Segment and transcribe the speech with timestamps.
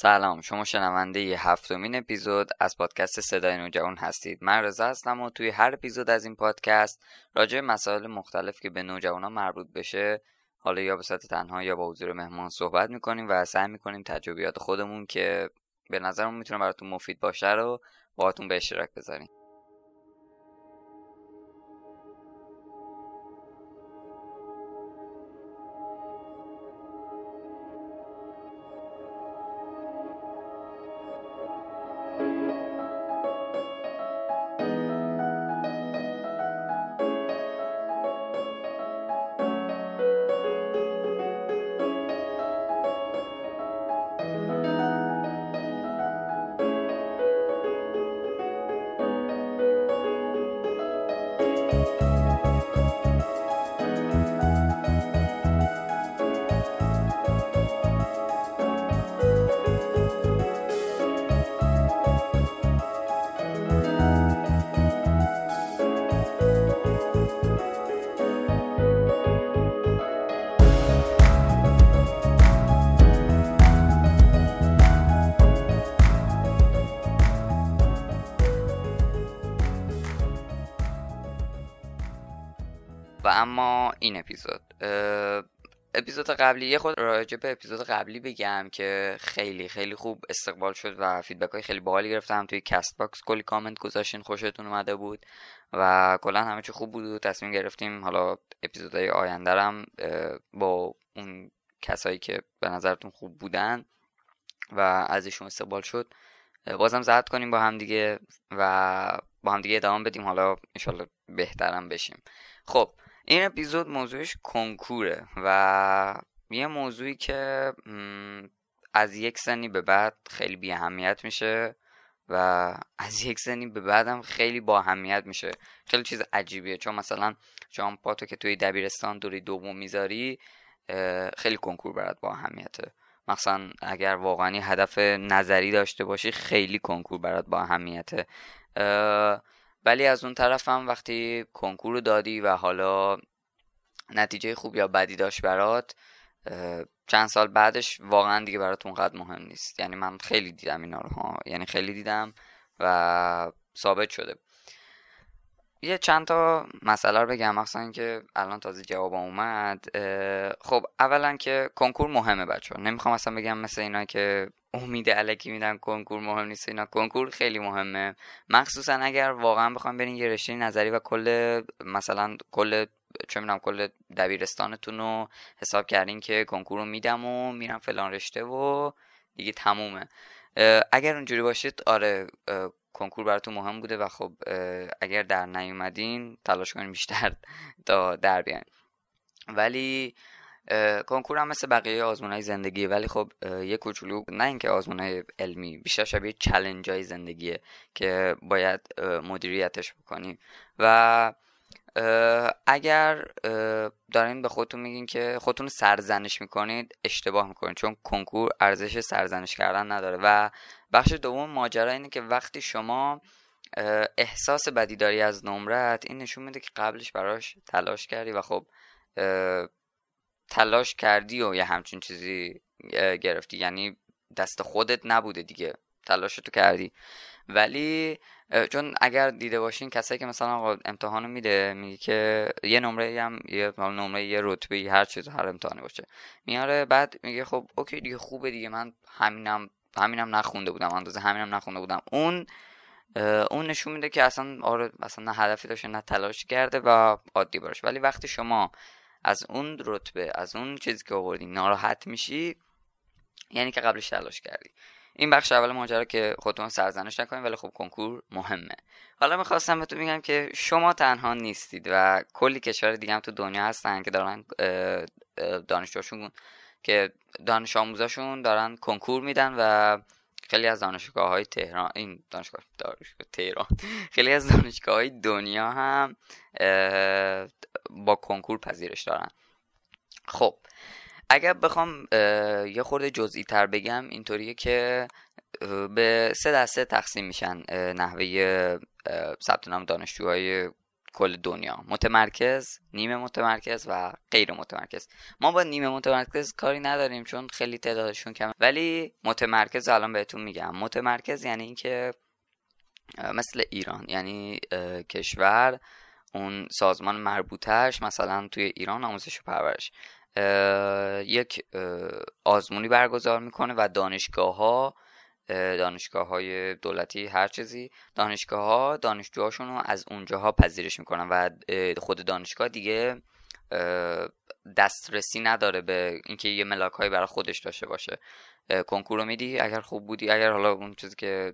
[0.00, 4.38] سلام شما شنونده هفتمین اپیزود از پادکست صدای نوجوان هستید.
[4.42, 7.02] من رضا هستم و توی هر اپیزود از این پادکست
[7.34, 10.22] راجع مسائل مختلف که به نوجوانان مربوط بشه
[10.58, 14.58] حالا یا به صورت تنها یا با حضور مهمان صحبت می‌کنیم و سعی می‌کنیم تجربیات
[14.58, 15.50] خودمون که
[15.90, 17.80] به نظرمون می‌تونه براتون مفید باشه رو
[18.16, 19.28] باهاتون به اشتراک بذاریم.
[84.00, 84.74] این اپیزود.
[85.94, 90.96] اپیزود قبلی یه خورده راجع به اپیزود قبلی بگم که خیلی خیلی خوب استقبال شد
[90.98, 92.46] و feedback های خیلی باحالی گرفتم.
[92.46, 95.26] توی Castbox کلی کامنت گذاشتین خوشتون اومده بود
[95.72, 99.86] و کلا همه چی خوب بود و تصمیم گرفتیم حالا اپیزودهای آینده هم
[100.52, 101.50] با اون
[101.82, 103.84] کسایی که به نظرتون خوب بودن
[104.72, 106.14] و ازشون استقبال شد
[106.78, 108.18] بازم ضبط کنیم با هم دیگه
[108.50, 110.24] و با هم دیگه ادامه بدیم.
[110.24, 112.22] حالا انشالله بهترم بشیم.
[112.66, 112.94] خب
[113.30, 116.14] این اپیزود موضوعش کنکوره و
[116.50, 117.72] یه موضوعی که
[118.94, 121.76] از یک سنی به بعد خیلی بی اهمیت میشه
[122.28, 122.34] و
[122.98, 125.50] از یک سنی به بعدم خیلی با اهمیت میشه.
[125.86, 126.76] خیلی چیز عجیبیه.
[126.76, 127.34] چون مثلا
[127.70, 130.38] شما پاتو که توی دبیرستان دوری دوم می‌ذاری
[131.38, 132.92] خیلی کنکور برات با اهمیته
[133.28, 138.26] مثلا اگر واقعا هدف نظری داشته باشی خیلی کنکور برات با اهمیته
[139.84, 143.18] ولی از اون طرف هم وقتی کنکور دادی و حالا
[144.10, 145.94] نتیجه خوب یا بدی داشت برات
[147.06, 149.80] چند سال بعدش واقعا دیگه برات اونقدر مهم نیست.
[149.80, 151.08] یعنی من خیلی دیدم اینا رو.
[151.08, 152.34] ها یعنی خیلی دیدم
[152.78, 154.34] و ثابت شده.
[155.82, 159.84] یه چند تا مسئله رو بگم مثلا که الان تازه جواب اومد.
[160.60, 165.50] خب اولا که کنکور مهمه بچه ها نمی‌خوام اصلا بگم مثل اینا که امید علکی
[165.50, 166.86] میدن کنکور مهم نیست اینا.
[166.86, 168.16] کنکور خیلی مهمه.
[168.48, 172.86] مخصوصا اگر واقعا بخوام برین یه رشته نظری و کل مثلا کل
[173.28, 178.44] چه می‌دونم کل دبیرستانتون رو حساب کردین که کنکور رو میدم و میرم فلان رشته
[178.44, 178.90] و
[179.36, 180.08] دیگه تمومه.
[180.92, 182.26] اگر اونجوری باشید آره
[182.92, 184.32] کنکور براتون مهم بوده و خب
[185.00, 187.32] اگر در نیومدین تلاش کنین بیشتر
[187.86, 188.64] تا در بیاین.
[189.48, 190.14] ولی
[191.06, 195.24] کنکور هم مثل بقیه آزمون های زندگیه ولی خب یه کوچولو نه اینکه آزمون های
[195.38, 197.60] علمی بیشتر شبیه چلنج های زندگیه
[197.94, 200.38] که باید مدیریتش بکنیم.
[200.78, 201.32] و
[202.66, 203.24] اگر
[204.12, 209.92] دارین به خودتون میگین که خودتون سرزنش می‌کنید اشتباه می‌کنید چون کنکور ارزش سرزنش کردن
[209.92, 210.18] نداره.
[210.22, 210.50] و
[210.92, 213.20] بخش دوم ماجرا اینه که وقتی شما
[214.18, 218.66] احساس بدی داری از نمرت این نشون میده که قبلش براش تلاش کردی و خب
[220.50, 222.60] تلاش کردی و یه همچین چیزی
[223.20, 223.96] گرفتی؟ یعنی
[224.36, 225.74] دست خودت نبوده دیگه
[226.06, 226.92] تلاش تو کردی.
[227.48, 228.18] ولی
[228.72, 233.38] چون اگر دیده باشین کسایی که مثلا آقا امتحانو میده میگه که یه نمره هم
[233.48, 236.04] یه نمره یه رتبه هر چیز هر امتحانی باشه.
[236.46, 238.68] میاره بعد میگه خب اوکی دیگه خوبه دیگه.
[238.68, 242.00] من همینم همینم نخونده بودم اندازه همینم نخونده بودم.
[242.12, 242.46] اون
[243.50, 247.58] اون نشون میده که اصلا آره اصلا نه هدفی داشته نه تلاش کرده و عادی
[247.58, 248.72] باشه ولی وقتی شما
[249.24, 252.56] از اون رتبه از اون چیزی که آوردی ناراحت میشی
[253.50, 254.70] یعنی که قبلش تلاش کردی.
[255.12, 258.74] این بخش اول ماجرا که خودتون سرزنش نکنید ولی خب کنکور مهمه.
[259.20, 263.64] حالا می‌خواستم بهتون بگم که شما تنها نیستید و کلی کشور دیگه هم تو دنیا
[263.64, 264.44] هستن که دارن
[265.68, 266.30] دانشجوشون
[266.82, 267.12] که
[267.46, 269.98] دانش آموزاشون دارن کنکور میدن و
[270.48, 273.66] خیلی از دانشگاه های تهران این دانشگاه دانشگاه تهران
[274.14, 276.16] خیلی از دانشگاه های دنیا هم
[277.90, 279.28] با کنکور پذیرش دارن.
[280.28, 280.58] خب
[281.30, 282.06] اگر بخوام
[282.66, 285.08] یه خورده جزئی تر بگم اینطوریه که
[285.94, 287.62] به سه دسته تقسیم میشن
[287.92, 288.78] نحوه
[289.42, 290.70] ثبت نام دانشجوهای
[291.18, 291.84] کل دنیا.
[291.88, 295.08] متمرکز نیمه متمرکز و غیر متمرکز.
[295.40, 298.54] ما با نیمه متمرکز کاری نداریم چون خیلی تعدادشون کمه.
[298.60, 300.76] ولی متمرکز الان بهتون میگم.
[300.76, 302.14] متمرکز یعنی اینکه
[303.34, 304.04] مثل ایران.
[304.08, 304.60] یعنی
[305.10, 305.78] کشور
[306.34, 309.92] اون سازمان مربوطش مثلا توی ایران آموزش و پرورش.
[311.26, 311.64] یک
[312.44, 314.94] آزمونی برگزار می‌کنه و دانشگاه ها
[315.48, 317.90] دانشگاه های دولتی هر چیزی.
[318.14, 321.50] دانشگاه ها دانشجوهاشون رو از اونجاها پذیرش می‌کنن و
[321.98, 323.22] خود دانشگاه دیگه
[324.76, 328.18] دسترسی نداره به اینکه یه ملاک برای خودش داشته باشه.
[328.86, 331.52] کنکور رو میدی؟ اگر خوب بودی اگر حالا اون چیزی که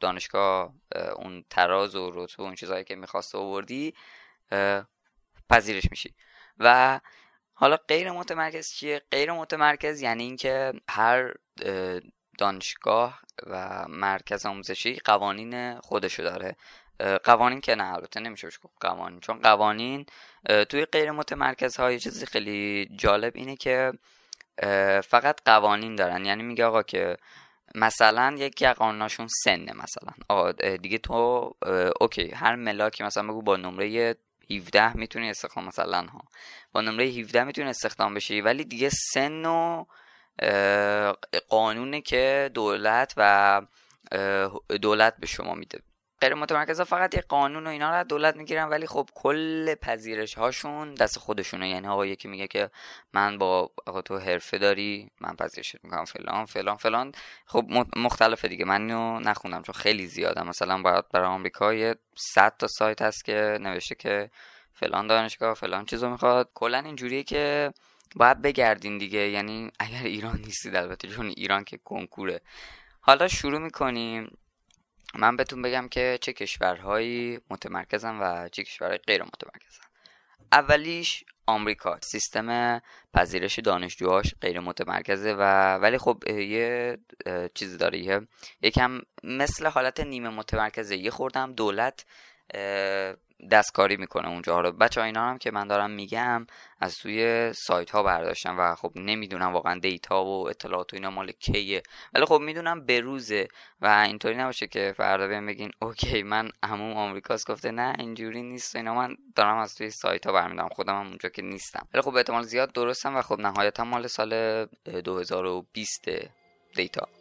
[0.00, 0.74] دانشگاه
[1.16, 3.94] اون تراز و رتبه اون چیزهایی که می‌خواست آوردی
[5.50, 6.14] پذیرش میشی.
[6.58, 7.00] و
[7.52, 11.34] حالا غیر متمرکز چیه؟ غیر متمرکز یعنی اینکه هر
[12.40, 16.56] دانشگاه و مرکز آموزشی قوانین خودشو داره.
[17.24, 20.06] قوانین که نه البته نمیشه گفت قوانین چون قوانین
[20.68, 23.92] توی غیر متمرکز های چیزی خیلی جالب اینه که
[25.04, 26.24] فقط قوانین دارن.
[26.24, 27.16] یعنی میگه آقا که
[27.74, 30.12] مثلا یکی از قانوناشون سنه مثلا.
[30.28, 31.14] آقا دیگه تو
[32.00, 34.16] اوکی هر ملاکی مثلا بگو با نمره
[34.50, 36.22] 17 می‌تونی استخدام مثلا ها.
[36.72, 39.84] با نمره 17 می‌تونی استخدام بشی ولی دیگه سن و
[41.48, 43.62] قانونه که دولت و
[44.82, 45.78] دولت به شما میده.
[46.20, 50.94] غیر متمرکز فقط یه قانون و اینا رو دولت می‌گیرن ولی خب کل پذیرش هاشون
[50.94, 51.68] دست خودشونه.
[51.68, 52.70] یعنی آقا یکی میگه که
[53.12, 57.12] من با آقا تو حرفه داری من پذیرشت می‌کنم فلان فلان فلان.
[57.46, 57.64] خب
[57.96, 58.64] مختلفه دیگه.
[58.64, 63.24] من اینو نخوندم چون خیلی زیادم مثلا باید برای آمریکا یه صد تا سایت هست
[63.24, 64.30] که نوشته که
[64.72, 66.50] فلان دانشگاه فلان چیزو می‌خواد.
[66.54, 67.72] کلا اینجوریه که
[68.16, 69.28] باید بگردین دیگه.
[69.28, 72.40] یعنی اگر ایران نیستید البته چون ایران که کنکوره.
[73.00, 74.38] حالا شروع می‌کنیم.
[75.14, 79.84] من بهتون بگم که چه کشورهایی متمرکزن و چه کشورهای غیر متمرکزن.
[80.52, 81.98] اولیش آمریکا.
[82.02, 82.80] سیستم
[83.14, 86.98] پذیرش دانشجوهاش غیر متمرکزه و ولی خب یه
[87.54, 87.98] چیزی داره.
[87.98, 88.28] یه
[88.62, 90.96] یکم مثل حالت نیمه متمرکزه.
[90.96, 92.04] یه خوردم دولت
[93.50, 94.60] دستکاری می‌کنه اونجا.
[94.60, 96.46] رو بچه ها اینا هم که من دارم میگم
[96.80, 101.32] از توی سایت ها برداشتم و خب نمی‌دونم واقعا دیتا و اطلاعات و اینا مال
[101.32, 101.82] کیه.
[102.14, 103.48] ولی خب می‌دونم بروزه
[103.80, 107.50] و اینطوری نباشه که فردا بهم بگین اوکی من همون آمریکاست.
[107.50, 108.76] گفته نه اینجوری نیست.
[108.76, 110.68] اینا من دارم از توی سایت ها برمیدارم.
[110.68, 111.88] خودم هم اونجا که نیستم.
[111.94, 114.64] ولی خب احتمال زیاد درستم و خب نهایتا مال سال
[115.04, 116.08] 2020
[116.76, 117.19] دیتا.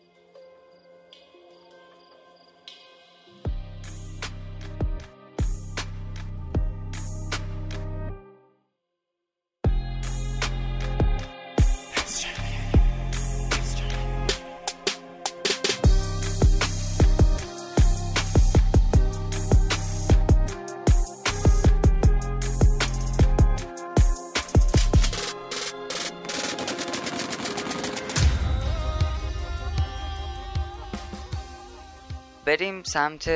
[32.49, 33.29] بریم سمت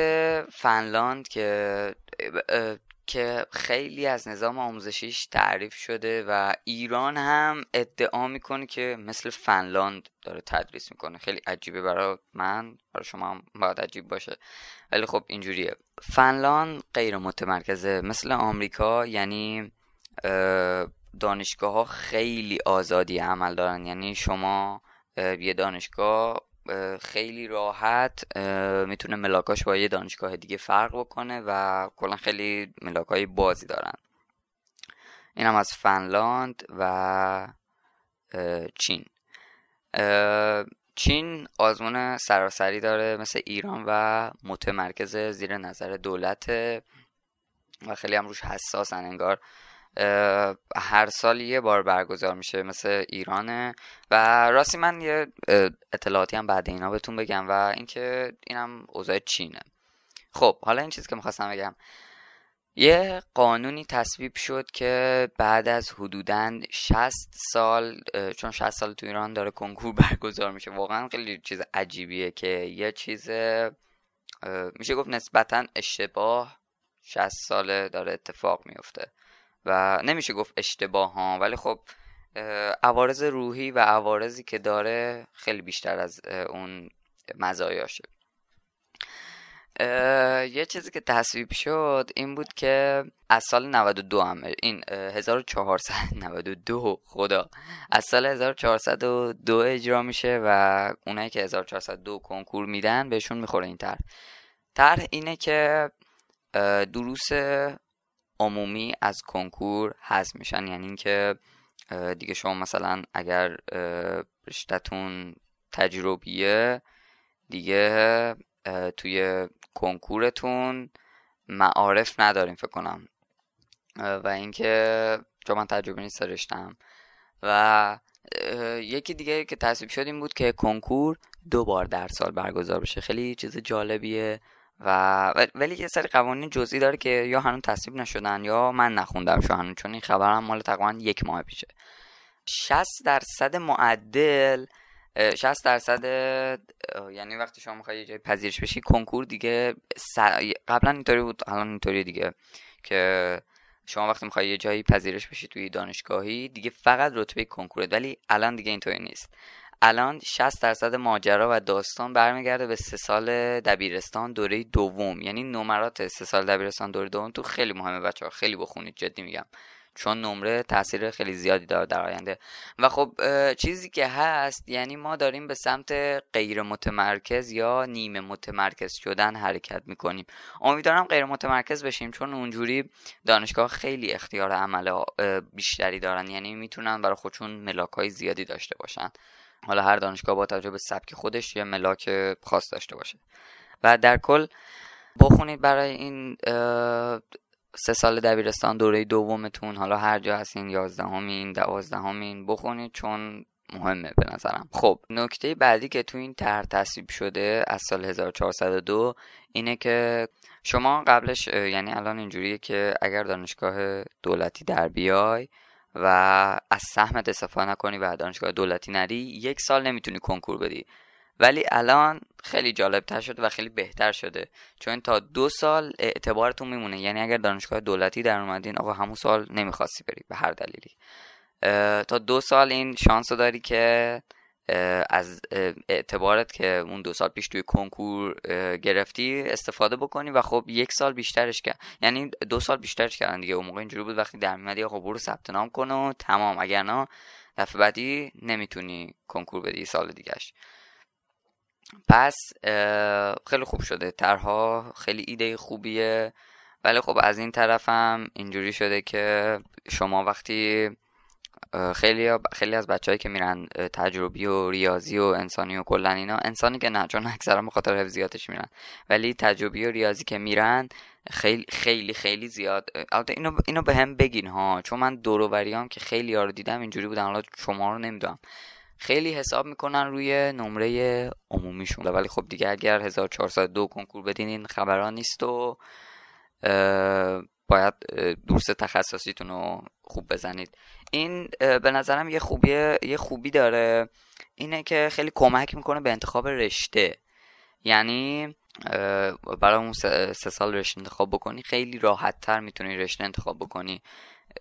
[0.52, 1.94] فنلاند که
[3.06, 10.08] که خیلی از نظام آموزشیش تعریف شده و ایران هم ادعا می‌کنه که مثل فنلاند
[10.22, 11.18] داره تدریس می‌کنه.
[11.18, 14.36] خیلی عجیبه برای من برای شما هم باید عجیب باشه.
[14.92, 15.76] ولی خب اینجوریه.
[16.02, 18.00] فنلاند غیر متمرکزه.
[18.00, 19.72] مثل آمریکا یعنی
[21.20, 23.86] دانشگاه ها خیلی آزادی عمل دارن.
[23.86, 24.82] یعنی شما
[25.16, 26.40] یه دانشگاه
[27.00, 28.36] خیلی راحت
[28.86, 33.92] می‌تونه ملاکاش با یه دانشگاه دیگه فرق بکنه و کلا خیلی ملاکای بازی دارن.
[35.34, 37.48] این هم از فنلاند و
[38.78, 39.04] چین.
[40.94, 46.48] چین آزمون سراسری داره مثل ایران و متمرکز زیر نظر دولت
[47.86, 49.40] و خیلی هم روش حساسن انگار.
[50.76, 53.74] هر سال یه بار برگزار میشه مثل ایرانه.
[54.10, 55.26] و راستی من یه
[55.92, 59.60] اطلاعاتی هم بعد اینا بهتون بگم و اینکه اینم اوضاع چینه.
[60.32, 61.74] خب حالا این چیزی که می‌خواستم بگم.
[62.76, 67.12] یه قانونی تصویب شد که بعد از حدودا 60
[67.52, 68.00] سال
[68.36, 70.70] چون 60 سال تو ایران داره کنکور برگزار میشه.
[70.70, 73.30] واقعا خیلی چیز عجیبیه که یه چیز
[74.78, 76.58] میشه گفت نسبتا اشتباه
[77.02, 79.12] 60 ساله داره اتفاق میفته
[79.66, 81.80] و نمیشه گفت اشتباه ها ولی خب
[82.82, 86.88] عوارض روحی و عوارضی که داره خیلی بیشتر از اون
[87.34, 88.04] مزایاشه.
[90.50, 97.48] یه چیزی که تصویب شد این بود که از سال 92 هم این 1492 خدا.
[97.90, 103.98] از سال 1402 اجرا میشه و اونایی که 1402 کنکور میدن بهشون می‌خوره این طرح.
[104.74, 105.90] طرح اینه که
[106.92, 107.32] دروس
[108.40, 110.66] عمومی از کنکور حذف میشن.
[110.66, 111.34] یعنی اینکه
[112.18, 113.56] دیگه شما مثلا اگر
[114.48, 115.34] رشتهتون
[115.72, 116.82] تجربیه
[117.48, 118.34] دیگه
[118.96, 120.90] توی کنکورتون
[121.48, 123.08] معارف نداریم فکر کنم.
[123.96, 126.76] و اینکه چون من تجربه نیست رشتم
[127.42, 127.98] و
[128.80, 131.16] یکی دیگه که تصویب شد این بود که کنکور
[131.50, 133.00] دو بار در سال برگزار بشه.
[133.00, 134.40] خیلی چیز جالبیه.
[134.80, 139.40] و ولی یه سری قوانین جزئی داره که یا هنوز تصویب نشدن یا من نخوندم
[139.40, 141.66] شو هنوز چون این خبرم مال تقریبا یک ماه پیشه.
[142.46, 144.66] 60 درصد معدل
[145.16, 146.04] 60 درصد
[147.12, 149.74] یعنی وقتی شما می‌خوای یه جای پذیرش بشی کنکور دیگه
[150.68, 152.34] قبلا اینطوری بود الان اینطوری دیگه
[152.82, 153.40] که
[153.86, 158.56] شما وقتی می‌خوای یه جایی پذیرش بشی توی دانشگاهی دیگه فقط رتبه کنکورت ولی الان
[158.56, 159.34] دیگه اینطوری نیست.
[159.86, 163.26] الان 60 درصد ماجرا و داستان برمیگرده به سه سال
[163.60, 165.20] دبیرستان دوره دوم.
[165.20, 169.22] یعنی نمرات سه سال دبیرستان دوره دوم تو خیلی مهمه بچه ها خیلی بخونید جدی
[169.22, 169.44] میگم.
[169.94, 172.38] چون نمره تاثیر خیلی زیادی داره در آینده.
[172.78, 173.14] و خب
[173.54, 175.92] چیزی که هست یعنی ما داریم به سمت
[176.32, 180.26] غیر متمرکز یا نیمه متمرکز شدن حرکت می‌کنیم.
[180.60, 182.90] امیدوارم غیر متمرکز بشیم چون اونجوری
[183.26, 185.02] دانشگاه خیلی اختیار عمل
[185.52, 186.30] بیشتری دارن.
[186.30, 189.10] یعنی می‌تونن برای خودشون ملاک های زیادی داشته باشن.
[189.66, 192.10] حالا هر دانشگاه با توجه به سبک خودش یه ملاک
[192.42, 193.18] خاص داشته باشه.
[193.82, 194.46] و در کل
[195.20, 196.36] بخونید برای این
[197.76, 199.76] سه سال دبیرستان دوره دومتون.
[199.76, 204.68] حالا هر جا هستین یازدهمین دوازدهمین بخونید چون مهمه به نظرم.
[204.72, 209.14] خب نکته بعدی که تو این طرح تصویب شده از سال 1402
[209.52, 210.28] اینه که
[210.62, 215.48] شما قبلش یعنی الان اینجوریه که اگر دانشگاه دولتی در بیای
[215.94, 216.06] و
[216.70, 220.86] از سهمت استفاده نکنی و دانشگاه دولتی نری یک سال نمی‌تونی کنکور بدی.
[221.40, 224.48] ولی الان خیلی جالب تر شده و خیلی بهتر شده.
[224.80, 227.00] چون تا دو سال اعتبارتون میمونه.
[227.00, 230.90] یعنی اگر دانشگاه دولتی در اومدین آقا همون سال نمی‌خواستی بری به هر دلیلی.
[232.04, 234.22] تا دو سال این شانس رو داری که
[235.10, 235.40] از
[235.88, 238.40] اعتبارت که اون دو سال پیش توی کنکور
[238.76, 243.54] گرفتی استفاده بکنی و خب یک سال بیشترش کرد یعنی دو سال بیشترش کردن دیگه.
[243.54, 246.58] اون موقع اینجوری بود وقتی در میمدی خب برو ثبت نام کن و تمام.
[246.58, 247.06] اگر نه
[247.56, 250.52] دفعه بعدی نمی‌تونی کنکور بدی سال دیگهش.
[252.08, 252.34] پس
[253.46, 254.10] خیلی خوب شده.
[254.10, 256.32] ترها خیلی ایده خوبیه.
[256.84, 259.58] ولی خب از این طرفم اینجوری شده که
[259.90, 260.90] شما وقتی
[261.96, 266.78] خیلی خیلی از بچههایی که میرن تجربی و ریاضی و انسانی و کلا اینا انسانی
[266.78, 268.66] که نه چون اکثرا به خاطر حفظیاتش میرن.
[269.10, 270.88] ولی تجربی و ریاضی که میرن
[271.30, 274.82] خیلی خیلی خیلی زیاد البته اینو اینو به هم بگین ها.
[274.84, 277.22] چون من دوروبریام که خیلی ها دیدم اینجوری بودن.
[277.22, 278.38] حالا شما رو نمی‌دونم.
[278.98, 282.06] خیلی حساب می‌کنن روی نمره عمومیشون.
[282.06, 285.78] ولی خب دیگه اگر 1402 کنکور بدین این خبران نیست و
[287.68, 287.94] باید
[288.46, 290.70] دورس تخصصیتون رو خوب بزنید.
[291.14, 294.08] این به نظرم یه خوبی یه خوبی داره.
[294.54, 297.16] اینه که خیلی کمک می‌کنه به انتخاب رشته.
[297.84, 298.54] یعنی
[299.60, 304.02] برای اون سه سال رشته انتخاب بکنی خیلی راحت تر می‌تونی رشته انتخاب بکنی.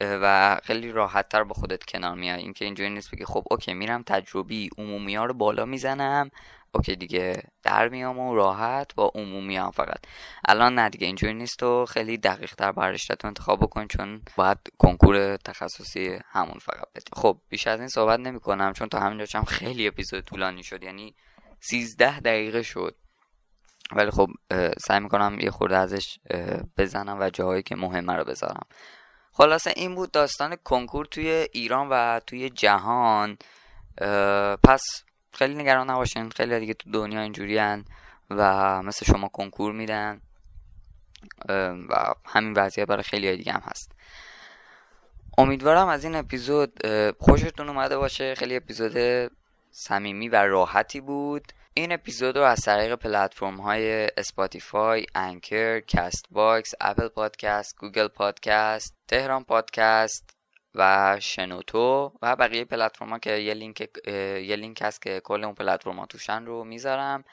[0.02, 2.40] و خیلی راحت تر با خودت کنار میای.
[2.40, 6.32] اینکه اینجوری نیست بگی خب اوکی میرم تجربی عمومی ها رو بالا می‌زنم.
[6.74, 10.00] اوکی دیگه در میام و راحت با عمومی هم فقط.
[10.46, 15.38] الان نه دیگه اینجوری نیست و خیلی دقیق تر بر انتخاب بکن چون باید کنکور
[15.38, 19.46] تخصصی همون فقط بدی خب بیش از این صحبت نمی کنم چون تا همینجا هم
[19.46, 21.16] خیلی اپیزود طولانی شد یعنی
[21.60, 22.96] 13 دقیقه شد.
[23.92, 24.30] ولی خب
[24.78, 26.18] سعی می‌کنم یه خورده ازش
[26.78, 28.66] بزنم و جاهایی که مهمه رو بذارم.
[29.32, 33.38] خلاصه این بود داستان کنکور توی ایران و توی جهان.
[34.64, 34.84] پس
[35.34, 36.30] خیلی نگران نباشین.
[36.30, 37.60] خیلی دیگه تو دنیا اینجوری
[38.30, 40.22] و مثل شما کنکور میدن.
[41.90, 43.92] و همین وضعیت برای خیلیای دیگه هم هست.
[45.38, 46.80] امیدوارم از این اپیزود
[47.20, 48.36] خوشتون اومده باشه.
[48.36, 49.32] خیلی اپیزود
[49.72, 51.44] صمیمی و راحتی بود.
[51.74, 59.44] این اپیزود رو از طریق پلتفرم های Spotify، Anchor، Castbox، Apple Podcast، Google Podcast، تهران
[59.44, 60.33] پادکست
[60.76, 65.56] و شنوتو و بقیه پلتفرم ها که یه لینک یه لینک هست که کل اون
[65.56, 67.24] پلتفرم ها توشن رو می‌ذارم.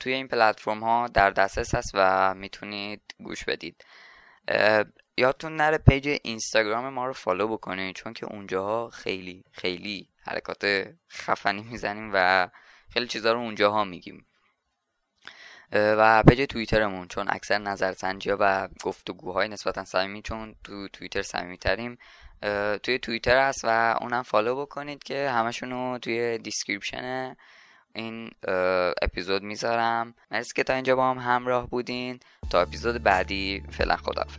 [0.00, 3.84] توی این پلتفرم ها در دسترس هست و می‌تونید گوش بدید.
[5.16, 11.62] یادتون نره page اینستاگرام ما رو follow بکنید چون که اونجاها خیلی خیلی حرکات خفنی
[11.62, 12.48] می‌زنیم و
[12.88, 14.26] خیلی چیزا رو اونجاها میگیم.
[15.72, 21.58] و page توییترمون چون اکثر نظرسنجی ها و گفتگوهای نسبتا صمیمی چون تو توییتر صمیمی
[21.58, 21.98] تریم
[22.82, 27.36] توی توییتر هست و اونم follow بکنید که همشون توی description
[27.94, 28.30] این
[29.02, 30.14] اپیزود می‌ذارم.
[30.30, 32.20] مرسی که تا اینجا با هم همراه بودین.
[32.50, 34.38] تا اپیزود بعدی فعلا خدافظ